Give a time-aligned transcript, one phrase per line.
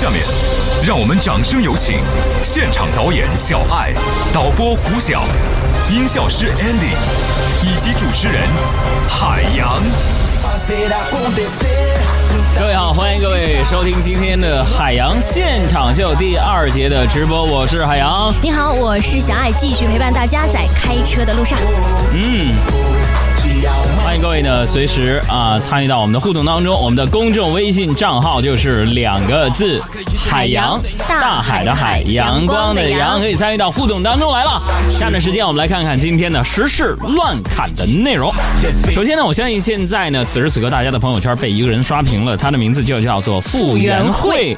[0.00, 0.24] 下面，
[0.82, 2.00] 让我们掌声有请
[2.42, 3.92] 现场导演小爱、
[4.32, 5.24] 导播胡晓、
[5.90, 6.94] 音效师 Andy
[7.62, 8.40] 以及主持人
[9.06, 9.78] 海洋。
[12.58, 18.34] 各位好，欢迎各位收听今天的海洋现场秀第二节的直播，我是海洋。
[18.40, 21.58] 你好，我是小爱，继续陪伴大家在开车的路上。
[22.14, 22.54] 嗯，
[24.10, 26.76] 欢迎各位呢，随时啊参与到我们的互动当中。
[26.76, 29.80] 我们的公众微信账号就是两个字：
[30.28, 34.60] 海洋，大海的海，阳光的阳，可以参与到互动当中来了。
[34.90, 38.34] 下面时间我们来看看今天的时事乱侃的内容。
[38.90, 44.56] 首先呢，我相信现在呢，此时此刻大家的朋友圈被一个人刷屏了，他的名字就叫做傅园慧。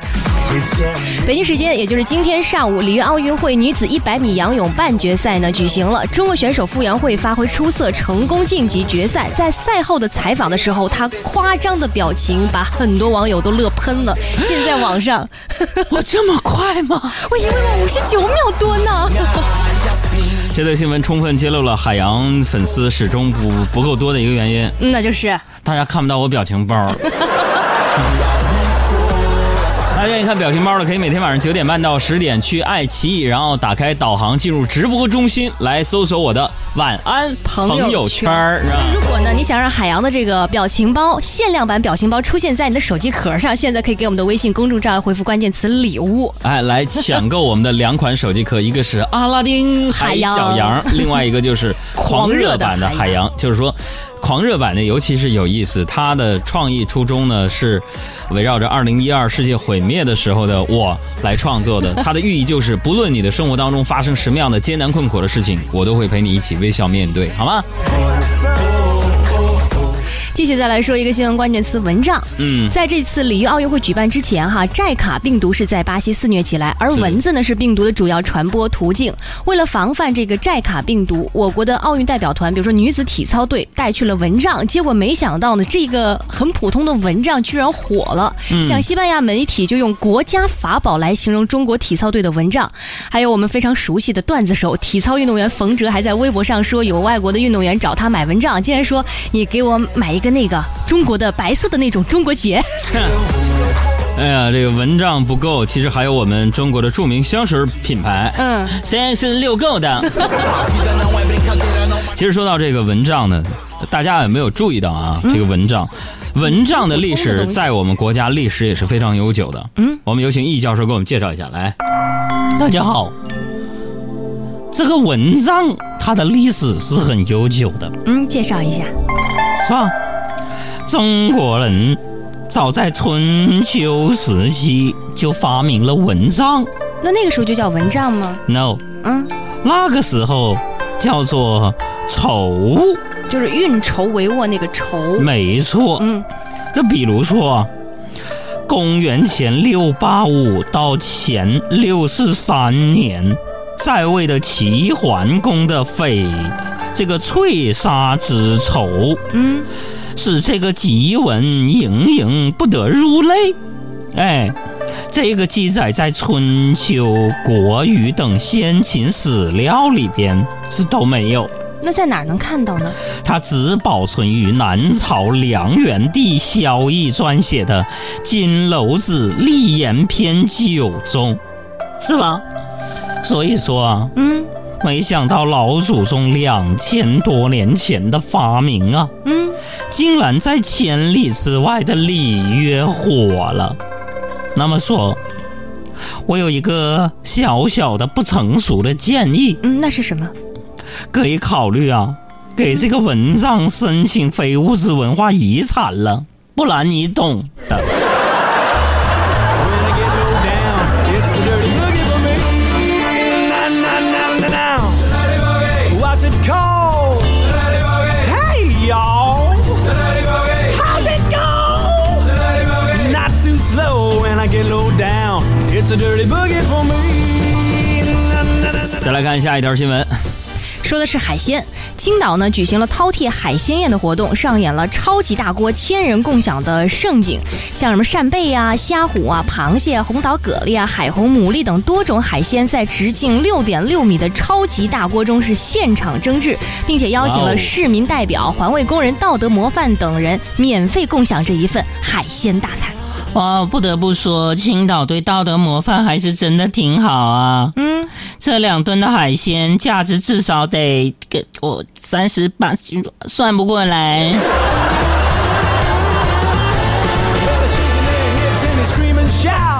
[1.26, 6.06] 北京时间，也就是今天上午，里约奥运会女子100米仰泳半决赛呢举行了。
[6.06, 9.28] 中国选手傅园慧发挥出色，成功晋级决赛。
[9.50, 14.14] 赛后的采访的时候，他夸张的表情把很多网友都乐喷了。
[14.42, 15.28] 现在网上，
[15.90, 17.00] 我这么快吗？
[17.30, 19.10] 我以为我五十九秒多呢。
[20.54, 26.94] 这则新闻充分揭露了海洋粉丝始终不不够多的一个原因，那就是大家看不到我表情包。
[30.02, 38.64] 大家愿意看表情包的，可以每天晚上九点半到十点去爱奇艺，然后打开导航进入直播中心来搜索我的晚安朋友圈儿。
[38.92, 53.72] 如果呢你想让海洋的这个表情包限量版表情包出现在你的手机壳上，现在可以给我们的微信公众账号回复关键词“礼物”，哎，来抢购我们的两款手机壳，一个是阿拉丁海洋小羊，另外一个就是狂热版的海洋，就是说。
[54.22, 57.82] 狂热版呢尤其是有意思，它的创意初衷呢是
[58.30, 61.92] 围绕着二零一二世界毁灭的时候的我来创作的。
[61.94, 67.64] 它的寓意就是，不论你的生活当中发生什么样的艰难困苦的事情，我都会陪你一起微笑面对，好吗？
[70.42, 72.20] 继续再来说一个新闻关键词：蚊帐。
[72.38, 79.14] 嗯，在这次里约奥运会举办之前，哈，寨卡病毒是在巴西肆虐起来，而蚊子呢是病毒的主要传播途径。
[79.44, 84.66] 为了防范这个寨卡病毒，我国的奥运代表团，比如说女子体操队，带去了蚊帐。
[84.66, 88.34] 结果没想到呢，这个很普通的蚊帐居然火了。
[88.66, 92.68] 像西班牙媒体就用“国家法宝”来形容中国体操队的蚊帐。
[93.08, 102.56] 还有我们非常熟悉的段子手、体操运动员冯哲，还在微博上说，有外国的运动员找他买蚊帐，竟然说：“你给我买一。”跟那个中国的白色的那种中国结，
[104.18, 110.04] 哎呀，这个蚊帐不够，其实还有我们中国的著名香水品牌，嗯，三森六够的。
[112.14, 113.42] 其实说到这个蚊帐呢，
[113.90, 115.20] 大家有没有注意到啊？
[115.24, 115.88] 这个蚊帐，
[116.34, 119.64] 蚊帐的历史在我们国家历史也是非常悠久的。
[119.76, 121.74] 嗯，我们有请易教授给我们介绍一下，来，
[122.58, 123.10] 大家好，
[124.70, 127.90] 这个蚊帐它的历史是很悠久的。
[128.06, 128.84] 嗯，介绍一下，
[129.66, 129.90] 是吧？
[130.86, 131.96] 中国人
[132.48, 136.64] 早在春秋时期就发明了蚊帐，
[137.02, 139.26] 那那个时候就叫蚊帐吗？No，嗯，
[139.64, 140.56] 那个时候
[140.98, 141.72] 叫做
[142.08, 142.96] 绸，
[143.30, 145.18] 就是运筹帷幄那个绸。
[145.20, 146.22] 没错，嗯，
[146.74, 147.64] 就比如说，
[148.68, 153.36] 公元前六八五到前六四三年，
[153.78, 156.26] 在位的齐桓公的妃，
[156.92, 159.62] 这个翠纱之绸，嗯。
[160.16, 163.54] 使这个檄文盈盈不得入泪，
[164.16, 164.52] 哎，
[165.10, 167.14] 这个记载在春秋、
[167.44, 171.48] 国语等先秦史料里边是都没有。
[171.84, 172.92] 那在哪儿能看到呢？
[173.24, 177.82] 它只保存于南朝梁元帝萧绎撰写的
[178.22, 180.54] 《金楼子立言篇九》
[181.10, 181.36] 中，
[182.00, 182.40] 是吧？
[183.24, 184.44] 所以说，嗯，
[184.84, 189.41] 没想到老祖宗两千多年前的发明啊，嗯。
[189.92, 193.76] 竟然在千里之外的里约火了。
[194.56, 195.16] 那么说，
[196.26, 199.58] 我有一个小小的不成熟的建议。
[199.62, 200.26] 嗯，那是什么？
[201.10, 202.16] 可以考虑啊，
[202.56, 206.24] 给这个文章申请非物质文化遗产了。
[206.54, 207.50] 不然你懂
[229.00, 230.06] 再来看下一条新闻，
[230.82, 231.62] 说的是海鲜。
[231.98, 237.38] 青岛呢举行了饕餮海鲜宴的活动，上演了超级大锅千人共享的盛景，
[237.74, 246.56] 像什么扇贝啊、虾虎啊、螃蟹、红岛蛤蜊啊、海虹、牡蛎等多种海鲜，在直径六点六米的超级大锅中是现场蒸制，
[246.86, 252.94] 并且邀请了市民代表、环卫工人、道德模范等人免费共享这一份海鲜大餐。
[253.34, 257.72] 哦，不得不说，青岛对道德模范还是真的挺好啊。
[257.76, 258.06] 嗯，
[258.38, 262.74] 这两吨的海鲜价值至少得给我三十八，
[263.26, 264.34] 算不过来。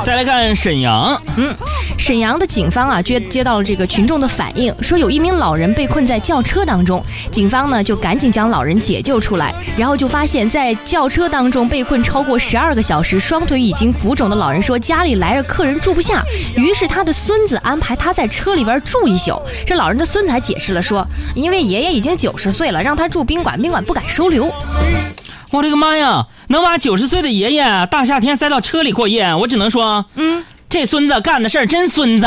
[0.03, 1.55] 再来看沈阳，嗯，
[2.03, 7.01] 沈阳的警方啊接接到了这个群众的反映，说有一名老人被困在轿车当中，
[7.31, 16.25] 警方呢就赶紧将老人解救出来，然后就发现，在轿车当中被困超过十二个小时，双腿已经浮肿的老人说家里来着客人住不下，
[16.57, 19.41] 于是他的孙子安排他在车里边住一宿。
[19.65, 21.07] 这老人的孙子还解释了说，
[21.37, 24.53] 因为爷爷已经九十岁了，让他住宾馆，宾馆不敢收留。
[25.53, 26.27] 我的个妈呀！
[26.49, 32.27] 能把九十岁的爷爷大夏天塞到车里过夜，我只能说，嗯，这孙子干的事儿真孙子，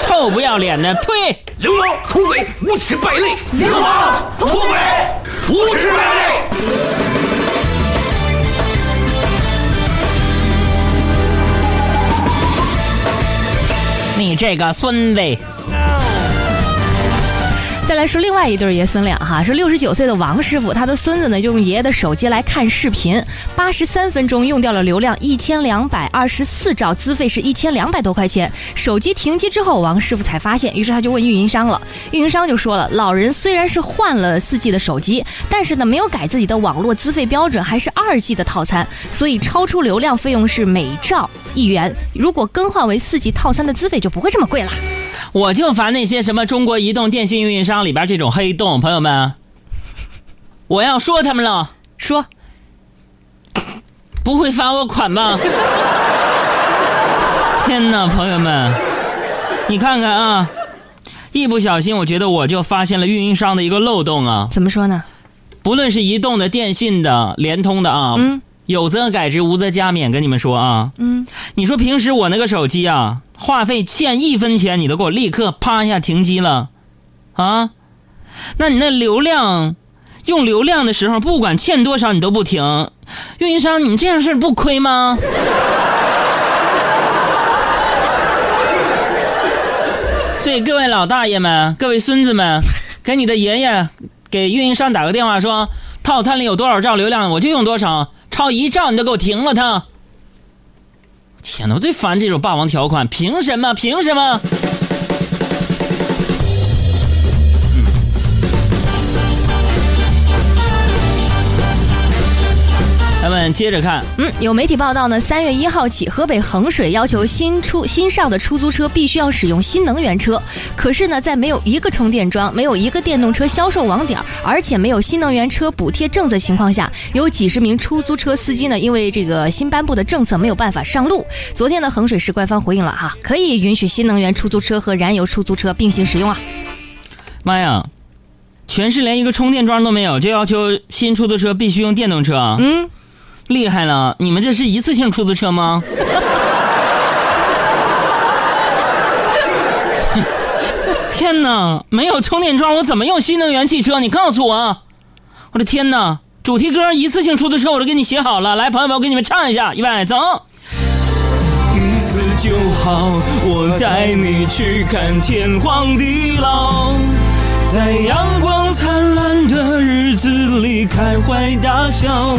[0.00, 1.14] 臭不要脸的，退！
[1.58, 3.36] 流氓、土匪、无耻败类！
[3.52, 4.74] 流氓、土匪、
[5.48, 6.42] 无耻败类！
[14.18, 15.20] 你这个孙子！
[17.86, 23.22] 再来说另外一对爷孙俩哈，是六十九岁的王师傅，他的孙子呢就用爷爷的手机来看视频，
[23.54, 28.50] 八十三分钟用掉了流量一千两百二十四兆，资费是一千两百多块钱。
[28.74, 31.80] 手机停机之后，王师傅才发现，于是他就问运营商了，
[32.10, 41.94] 运营商就说了，老人虽然是换了四 G 的手机，但是呢没有改自己的网络资费标准，还是二 G 的套餐，所以超出流量费用是每兆一元。
[42.12, 44.72] 如果更换为四 G 套餐的资费就不会这么贵了。
[45.36, 49.34] 我就烦那些什么中国移动、电信运营商里边这种黑洞，朋友们，
[50.66, 51.72] 我要说他们了。
[51.98, 52.24] 说，
[54.24, 55.38] 不会罚我款吧？
[57.66, 58.72] 天哪，朋友们，
[59.68, 60.48] 你看看啊，
[61.32, 64.48] 一不小心，我觉得我就发现了运营商的一个漏洞啊。
[64.50, 65.04] 怎么说呢？
[65.62, 70.10] 不论是移动的、电信的、联通的啊，嗯，有则改之，无则加勉。
[70.10, 73.20] 跟你们说啊，嗯，你说平时我那个手机啊。
[73.38, 76.70] 话费欠一分钱，你都给我立刻啪一下停机了，
[77.34, 77.70] 啊？
[78.58, 79.76] 那你那流量
[80.26, 82.90] 用流量的时候，不管欠多少你都不停，
[83.38, 85.16] 运营商你这样事不亏吗？
[90.38, 92.62] 所以各位老大爷们，各位孙子们，
[93.02, 93.88] 给你的爷爷
[94.30, 95.68] 给运营商打个电话，说
[96.02, 99.86] 套餐里有多少兆流量，我就用多少，超一兆你都给我停了它。
[101.42, 103.72] 天哪，我最烦这种霸王条款，凭什么？
[103.74, 104.40] 凭什么？
[113.26, 120.40] 咱们接着看，嗯，有媒体报道呢，三月一号起，河北衡水要求新出新上的出租车必须要使用新能源车。
[120.76, 131.26] 可是呢，在没有一个充电桩、没有一个电动车销售网点，而且没有新能源车补贴政策情况下，有几十名出租车司机呢，因为这个新颁布的政策没有办法上路。
[131.52, 136.38] 昨天呢，衡水市官方回应了哈，可以允许新能源出租车和燃油出租车并行使用啊。
[137.42, 137.84] 妈呀，
[138.68, 142.56] 全市连一个充电桩都没有，就要求新出租车必须用电动车？
[142.60, 142.88] 嗯。
[143.48, 144.16] 厉害了！
[144.18, 145.82] 你们这是一次性出租车吗？
[151.12, 151.84] 天哪！
[151.88, 154.00] 没有充电桩，我怎么用新能源汽车？
[154.00, 154.78] 你告诉我！
[155.52, 156.18] 我的天哪！
[156.42, 160.16] 主题歌一次性出租车我都给你写好了，来，朋友们，我给你们唱一下，预备，走。
[161.74, 166.92] 一次就好，我带你去看天荒地老，
[167.72, 170.28] 在阳光灿烂的日子
[170.60, 172.38] 里开怀大笑。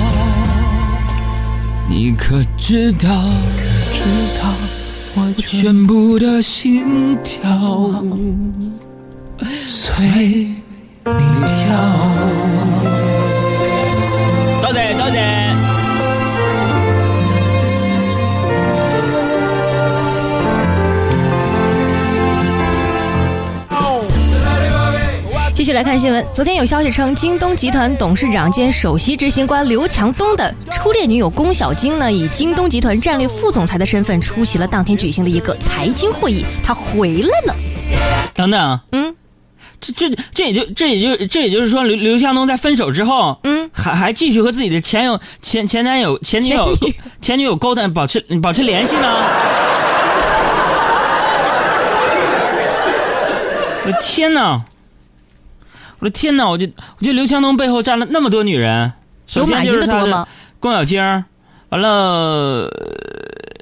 [1.93, 3.09] 你可知道，
[5.13, 8.01] 我全部的心跳
[9.65, 10.07] 随
[11.03, 11.11] 你
[11.45, 12.40] 跳。
[25.81, 26.23] 来看新闻。
[26.31, 36.45] 昨天有消息称，京东集团董事长兼首席执行官刘强东的初恋女友龚小晶呢，以京东集团战略副总裁的身份出席了当天举行的一个财经会议。
[36.63, 37.55] 他回来了。
[38.35, 39.15] 等等，嗯，
[39.79, 46.77] 这这这也就这也就这也就是说，刘刘强东在分手之后，嗯，还还继续和自己的前友前前男友前女友
[47.21, 49.07] 前女友勾搭保持保持联系呢？
[53.83, 54.61] 我的天哪！
[56.01, 56.49] 我的天哪！
[56.49, 58.91] 我就我觉得刘强东背后站了那么多女人，
[59.27, 60.27] 首先就是他的
[60.59, 60.99] 宫小晶
[61.69, 62.67] 完了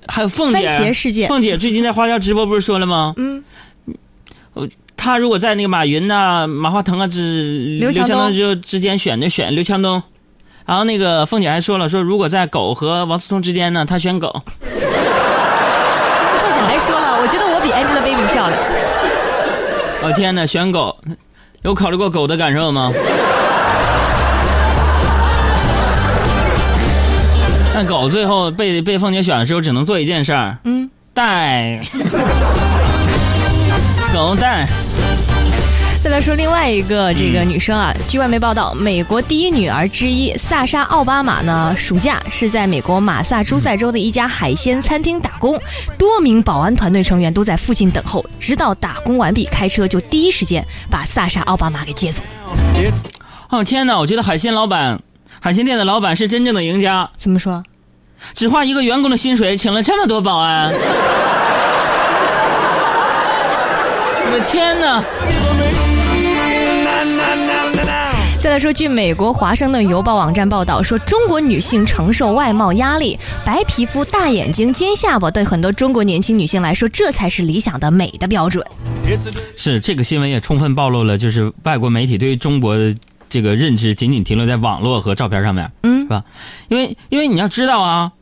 [0.07, 0.93] 还有凤姐，
[1.27, 3.13] 凤姐最近在花椒直播不是说了吗？
[3.17, 3.43] 嗯，
[4.95, 10.01] 他如果在那个马云呐、马化腾啊之刘强东之之间选，就选刘强东。
[10.65, 14.31] 然后那个凤姐还说了，说如果在狗和王思聪之间呢，她选狗。
[14.61, 14.79] 凤
[16.53, 18.57] 姐还说了，我觉得我比 Angelababy 漂亮。
[20.03, 20.97] 我天哪，选狗，
[21.63, 22.91] 有考虑过狗的感受吗？
[27.73, 31.79] 那狗最后被被凤姐选的时候，只能做一件事儿，嗯，带
[34.13, 34.67] 狗带。
[36.01, 45.59] 再来说另外一个这个女生啊，据外媒报道，美国第一女儿之一萨莎·奥巴马呢，暑假是在美国马萨诸塞州的一家海鲜餐厅打工，
[45.97, 52.23] 多名保安团队成员都在附近等候，直到打工完毕，开车就第一时间把萨莎·奥巴马给接走。
[53.49, 55.01] 哦天哪，我觉得海鲜老板、
[55.41, 57.09] 海鲜店的老板是真正的赢家。
[57.17, 57.61] 怎么说？
[58.33, 60.71] 只花一个员工的薪水，请了这么多保安。
[64.25, 65.03] 我的天哪！
[68.41, 78.65] 再来说，据美国《华盛顿邮报》网站报道说，中国女性承受外貌压力，白皮肤、大眼睛、尖下巴，对很多中国年轻女性来说，这才是理想的美的标准。
[79.57, 82.95] 是这个新闻也充分暴露了，就是外国媒体对于中国的
[83.29, 86.23] 这个认知仅仅停留在网络和照片上面，嗯，是吧？
[86.69, 88.13] 因为因为你要知道啊，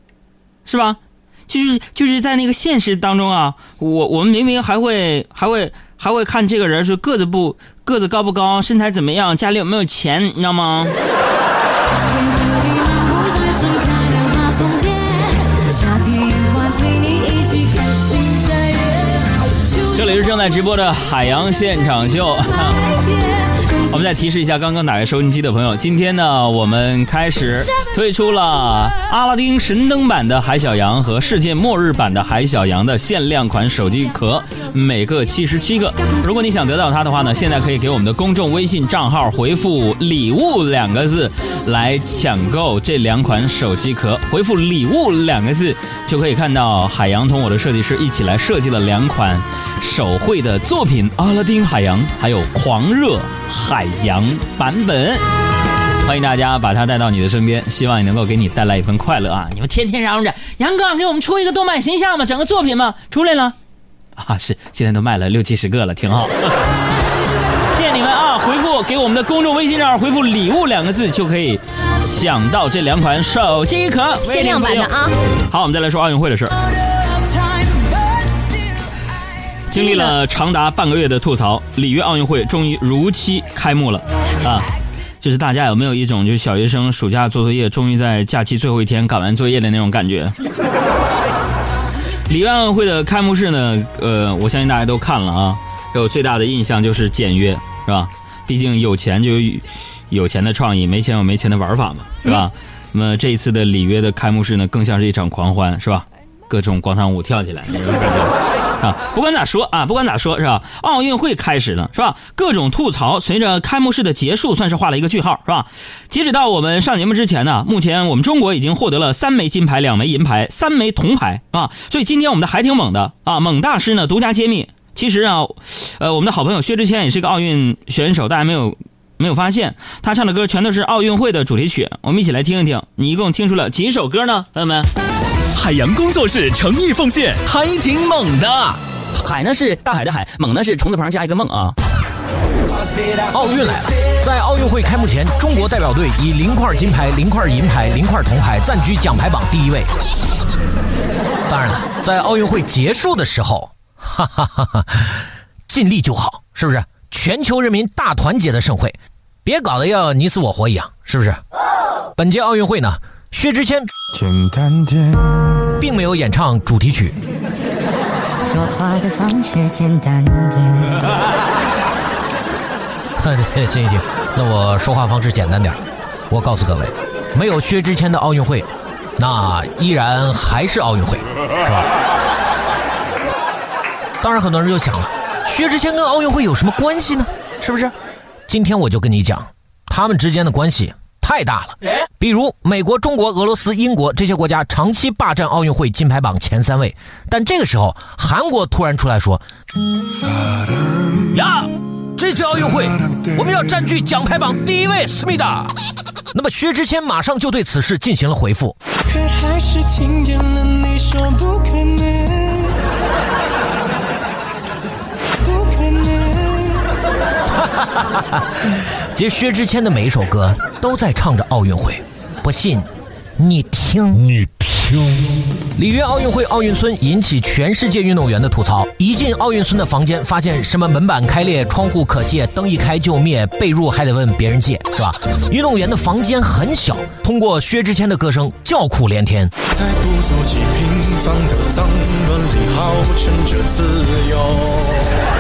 [0.66, 0.98] 是吧？
[1.46, 5.72] 就是就是在那个现实当中啊，我我们明明还会还会。
[5.98, 10.86] 还会看这个人是个子不个子高不高，身材怎么样，家里有没有钱，你知道吗？
[19.98, 22.38] 这里是正在直播的海洋现场秀。
[23.92, 27.64] 我们再提示一下，刚刚打开收音机的朋友，今天呢，我们开始
[27.96, 34.44] 推出了阿拉丁神灯版的海小羊和世界末日版的海小羊的限量款手机壳，
[34.74, 35.92] 每个七十七个。
[36.24, 41.32] 如果你想得到它的话呢，现在可以给我们的公众微信账号回复“礼物”两个字
[41.68, 44.20] 来抢购这两款手机壳。
[44.30, 49.42] 回复“礼物”两个字，就可以看到海洋同我的设计师一起来设计了两款
[49.82, 53.20] 手绘的作品——阿拉丁海洋，还有狂热。
[53.50, 54.24] 海洋
[54.58, 55.18] 版本，
[56.08, 59.48] 欢迎大家把它带到你的身边，希望也能够给你带来一份快乐啊！
[59.54, 63.54] 你们天天嚷着杨哥给我们出一个动漫形象嘛，整个作品嘛，出来了
[64.16, 64.38] 啊！
[64.38, 66.30] 是，现在都卖了六七十个了，挺好。
[67.78, 68.38] 谢谢你们啊！
[68.40, 71.60] 回复给我们的公众微信账号回复“礼物”两个字，就可以
[72.04, 75.10] 抢到这两款手机壳，限量版的啊！
[75.52, 76.52] 好，我们再来说奥运会的事儿。
[79.78, 84.00] 经历了长达半个月的吐槽，里约奥运会终于如期开幕了，
[84.44, 84.60] 啊，
[85.20, 90.26] 就是大家有没有一种就是小学生暑假做作业，终于在假期最后一天赶完作业的那种感觉？
[92.32, 95.56] 里约奥运会的开幕式呢，呃，我相信大家都看了啊，
[95.94, 97.52] 给我最大的印象就是简约，
[97.86, 98.10] 是吧？
[98.48, 99.52] 毕竟有钱就有
[100.10, 102.52] 有钱的创意，没钱有没钱的玩法嘛，是吧？
[102.94, 106.08] 那么这一次的里约的开幕式呢，更像是一场狂欢，是吧？
[106.48, 107.62] 各种广场舞跳起来，
[108.82, 108.96] 啊！
[109.14, 110.64] 不管咋说啊，不管咋说，是吧？
[110.82, 112.16] 奥运会开始了，是吧？
[112.36, 115.66] 各种吐槽随着开幕式的结束，算是画了一个句号，是吧？
[116.10, 121.72] 截止到我们上节目之前呢，目前我们中国已经获得了三枚金牌、两枚银牌、三枚铜牌啊！
[121.92, 123.40] 所以今天我们的还挺猛的啊！
[123.40, 125.42] 猛大师呢独家揭秘，其实啊，
[126.00, 128.78] 呃，我们的好朋友薛之谦也是一个奥运选手，大家没有
[129.18, 134.82] 没有发现，他唱的歌全都是奥运会的主题曲，我们一起来听一听，你一共听出了几首歌呢，朋友们？
[135.68, 138.48] 海洋工作室诚意奉献，还挺猛的。
[139.28, 141.74] 海呢是大海的海，猛呢是虫字旁加一个梦啊。
[143.34, 143.92] 奥运来了，
[144.24, 149.84] 在奥运会开幕前，中国代表队以零块金牌、零块银牌、零块铜牌暂居奖牌榜第一位。
[151.52, 154.86] 当然了，在奥运会结束的时候，哈哈哈哈，
[155.68, 156.82] 尽力就好，是不是？
[157.12, 158.96] 全球人民大团结的盛会，
[159.44, 161.36] 别搞得要你死我活一样，是不是？
[162.16, 162.94] 本届奥运会呢？
[163.32, 165.12] 薛之谦简单点，
[165.80, 167.14] 并没有演唱主题曲。
[168.52, 170.42] 说话的方式简单点。
[173.68, 174.00] 行行，
[174.36, 175.74] 那我说话方式简单点。
[176.30, 176.88] 我告诉各位，
[177.36, 178.64] 没有薛之谦的奥运会，
[179.18, 181.84] 那依然还是奥运会，是吧？
[184.24, 185.08] 当然，很多人就想了，
[185.46, 187.26] 薛之谦跟奥运会有什么关系呢？
[187.62, 187.92] 是不是？
[188.48, 189.46] 今天我就跟你讲，
[189.86, 190.94] 他们之间的关系。
[191.28, 191.76] 太大了。
[192.18, 196.96] 比如美国、中国、俄罗斯、英国这些国家长期霸占奥运会金牌榜前三位，
[197.30, 199.42] 但这个时候韩国突然出来说
[201.36, 201.66] ：“呀，
[202.18, 202.88] 这届奥运会
[203.38, 205.68] 我们要占据奖牌榜第一位，思密达。”
[206.34, 208.74] 那么薛之谦马上就对此事进行了回复。
[208.86, 212.08] 可还是听见了你说不可能，
[215.44, 216.08] 不可能。
[219.18, 222.00] 其实薛之谦的每一首歌都在唱着奥运会，
[222.44, 222.80] 不信
[223.36, 224.14] 你听。
[224.14, 225.04] 你听
[225.80, 228.88] 里约奥运会奥运村引起全世界运动员的吐槽。
[229.00, 235.12] 一进奥运村的房间，发现什么门板开裂、窗户可卸、灯一开就灭，被褥还得问别人借，是吧？
[235.50, 239.50] 运动员的房间很小，通过薛之谦的歌声叫苦连天。
[239.50, 240.88] 在不足几平
[241.26, 241.88] 方的脏
[242.28, 245.37] 乱里，号称着自由。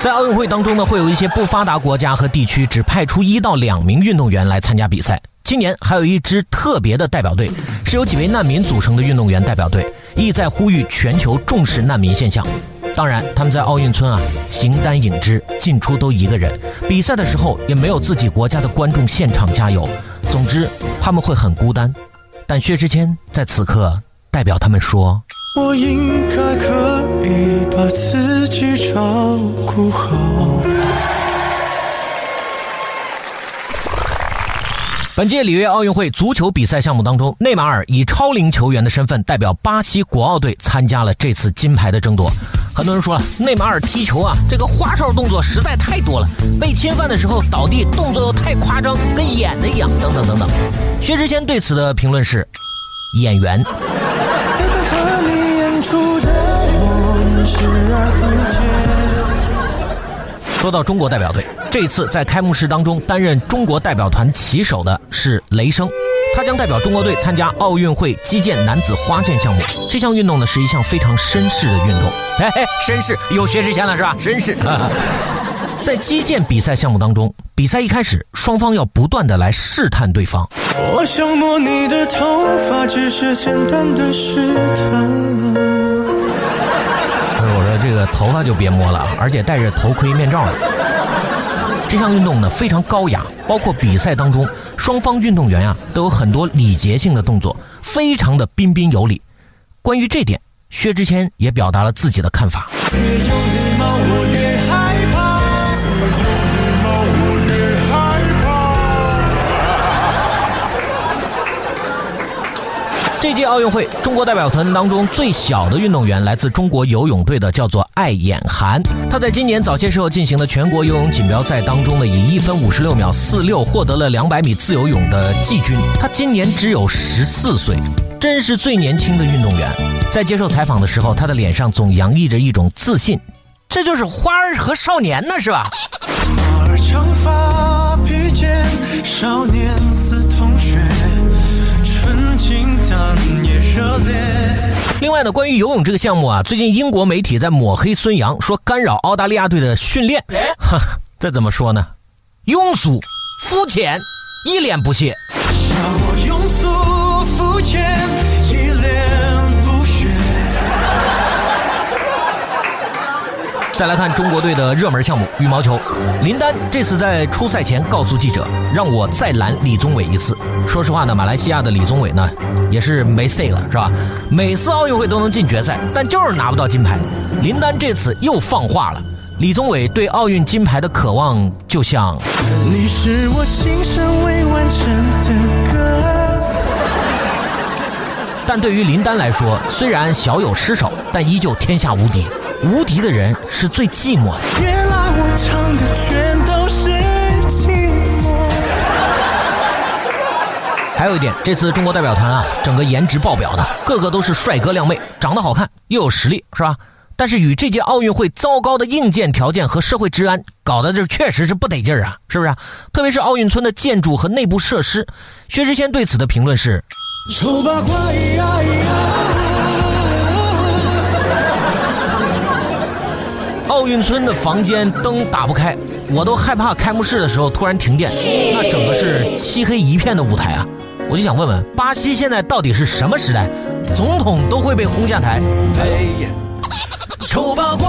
[0.00, 5.20] 在奥运会当中呢，会有一些不发达国家和地区只派出一到两名运动员来参加比赛。
[5.42, 7.50] 今年还有一支特别的代表队，
[7.84, 12.46] 是由几位难民组成的运动员代表队，意在呼吁全球重视难民现象。
[12.94, 16.56] 当然，他们在奥运村啊，形单影只，进出都一个人，
[16.88, 19.88] 比赛的时候也没有自己国家的观众现场加油。
[20.30, 20.68] 总之，
[21.00, 21.92] 他们会很孤单。
[22.46, 24.00] 但薛之谦在此刻
[24.30, 25.20] 代表他们说
[25.60, 26.87] ：“我应该可
[27.28, 30.10] 以把自己照顾好。”
[35.14, 42.30] 本届里约奥运会足球比赛项目当中，内马尔以超龄球员的身份代表巴西国奥队参加了这次金牌的争夺。
[42.72, 46.28] 很多人说了，内马尔踢球啊，这个花哨动作实在太多了，
[46.60, 50.48] 被侵犯的时候倒地动作又太夸张，跟演的一样，等等等等。
[51.02, 52.46] 薛之谦对此的评论是：
[53.20, 53.64] 演员。
[60.52, 61.46] 说到中国代表队。
[61.70, 65.88] 这次在开幕式当中担任中国代表团旗手的是雷声，
[66.34, 69.60] 他将代表中国队参加奥运会击剑男子花剑项目。
[69.90, 74.16] 这项运动呢是一项非常绅士的运动，嘿嘿，绅士有薛之谦了是吧？
[74.20, 74.56] 绅士。
[75.84, 80.46] 在击剑比赛项目当中，比赛一开始双方要不断的来试探对方。
[80.94, 85.77] 我想摸你的头发，只是简单的试探。
[87.88, 90.44] 这个头发就别摸了，而且戴着头盔面罩。
[91.88, 94.46] 这项运动呢非常高雅，包括比赛当中
[94.76, 99.22] 双方运动员呀都有很多礼节性的动作，非常的彬彬有礼。
[99.80, 102.68] 关于这点，薛之谦也表达了自己的看法。
[113.20, 118.80] 这届奥运会，中国代表团当中最小的运动员来自中国游泳队的，叫做艾衍涵。
[119.10, 125.76] 他在今年早些时候进行的全国游泳锦标赛当中呢，以一分五十六秒四六获得了两百米自由泳的季军。
[125.98, 127.76] 他今年只有十四岁，
[128.20, 129.68] 真是最年轻的运动员。
[130.12, 133.18] 在接受采访的时候，他的脸上总洋溢着一种自信，
[133.68, 135.64] 这就是花儿和少年呢，是吧？
[136.22, 138.64] 花儿长发披肩，
[139.04, 140.24] 少年似。
[145.00, 150.22] 另外呢，关于游泳这个项目啊，最近英国媒体在抹黑孙杨，说干扰澳大利亚队的训练。
[150.58, 150.78] 哈，
[151.18, 151.86] 这怎么说呢？
[152.46, 153.00] 庸俗、
[153.44, 153.98] 肤浅，
[154.44, 155.14] 一脸不屑。
[163.78, 165.78] 再来看中国队的热门项目羽毛球，
[166.24, 170.36] 林丹这次在出赛前告诉记者，让我再拦李宗伟一次。
[170.66, 172.28] 说实话呢，马来西亚的李宗伟呢，
[172.72, 173.88] 也是没 say 了，是吧？
[174.32, 176.98] 每次奥运会都能进决赛，但就是拿不到金牌。
[177.40, 179.00] 林丹这次又放话了，
[179.38, 182.18] 李宗伟对奥运金牌的渴望就像，
[182.68, 184.88] 你是我今生未完成
[185.22, 185.78] 的歌。
[188.44, 192.26] 但对于林丹来说，虽然小有失手，但依旧天下无敌。
[192.62, 194.40] 无敌的人是最寂寞的。
[194.60, 196.90] 原来我唱的全都是
[197.48, 197.88] 寂
[198.22, 198.48] 寞。
[200.96, 206.74] 还有一点，这次中国代表团啊，整个颜值爆表的，个个都是帅哥靓妹，长得好看又有实力，是吧？
[207.14, 212.54] 但是与这届奥运会糟糕的硬件条件和社会治安搞得这确实是不得劲儿啊，是不是？
[212.92, 215.06] 特别是奥运村的建筑和内部设施，
[215.48, 216.82] 薛之谦对此的评论是。
[217.36, 218.14] 丑八怪
[223.88, 225.74] 运村的房间灯打不开，
[226.12, 228.10] 我都害怕开幕式的时候突然停电，
[228.52, 230.66] 那整个是漆黑一片的舞台啊！
[231.08, 233.48] 我就想问问，巴西现在到底是什么时代？
[233.96, 235.40] 总统都会被轰下台？
[237.30, 237.88] 丑八怪，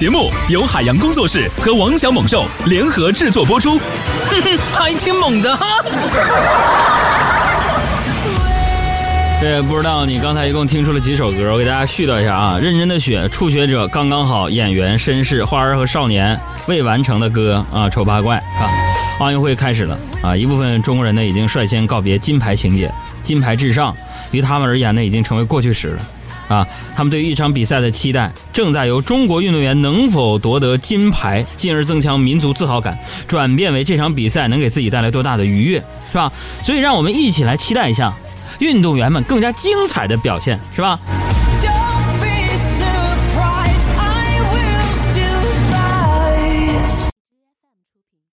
[0.00, 3.76] 节目由海洋工作室和王小猛兽联合制作播出。
[3.76, 5.66] 哼哼，还挺猛的哈。
[9.42, 11.52] 这不知道你刚才一共听出了几首歌？
[11.52, 12.58] 我给大家絮叨一下啊。
[12.58, 18.64] 认真的雪，初学者刚刚好，演员绅士，花儿和少年，未完成的歌啊，丑八怪啊。
[19.18, 22.90] 奥运会开始了啊，一部分中国人呢已经率先告别金牌情节，
[23.22, 23.94] 金牌至上，
[24.30, 26.02] 于他们而言呢已经成为过去式了。
[26.50, 35.78] 啊，他们对于一场比赛的期待，正在由中国运动员能否夺得金牌，进而增强民族自豪感，转变为这场比赛能给自己带来多大的愉悦，
[36.10, 36.32] 是吧？
[36.64, 38.12] 所以，让我们一起来期待一下
[38.58, 40.98] 运动员们更加精彩的表现，是吧？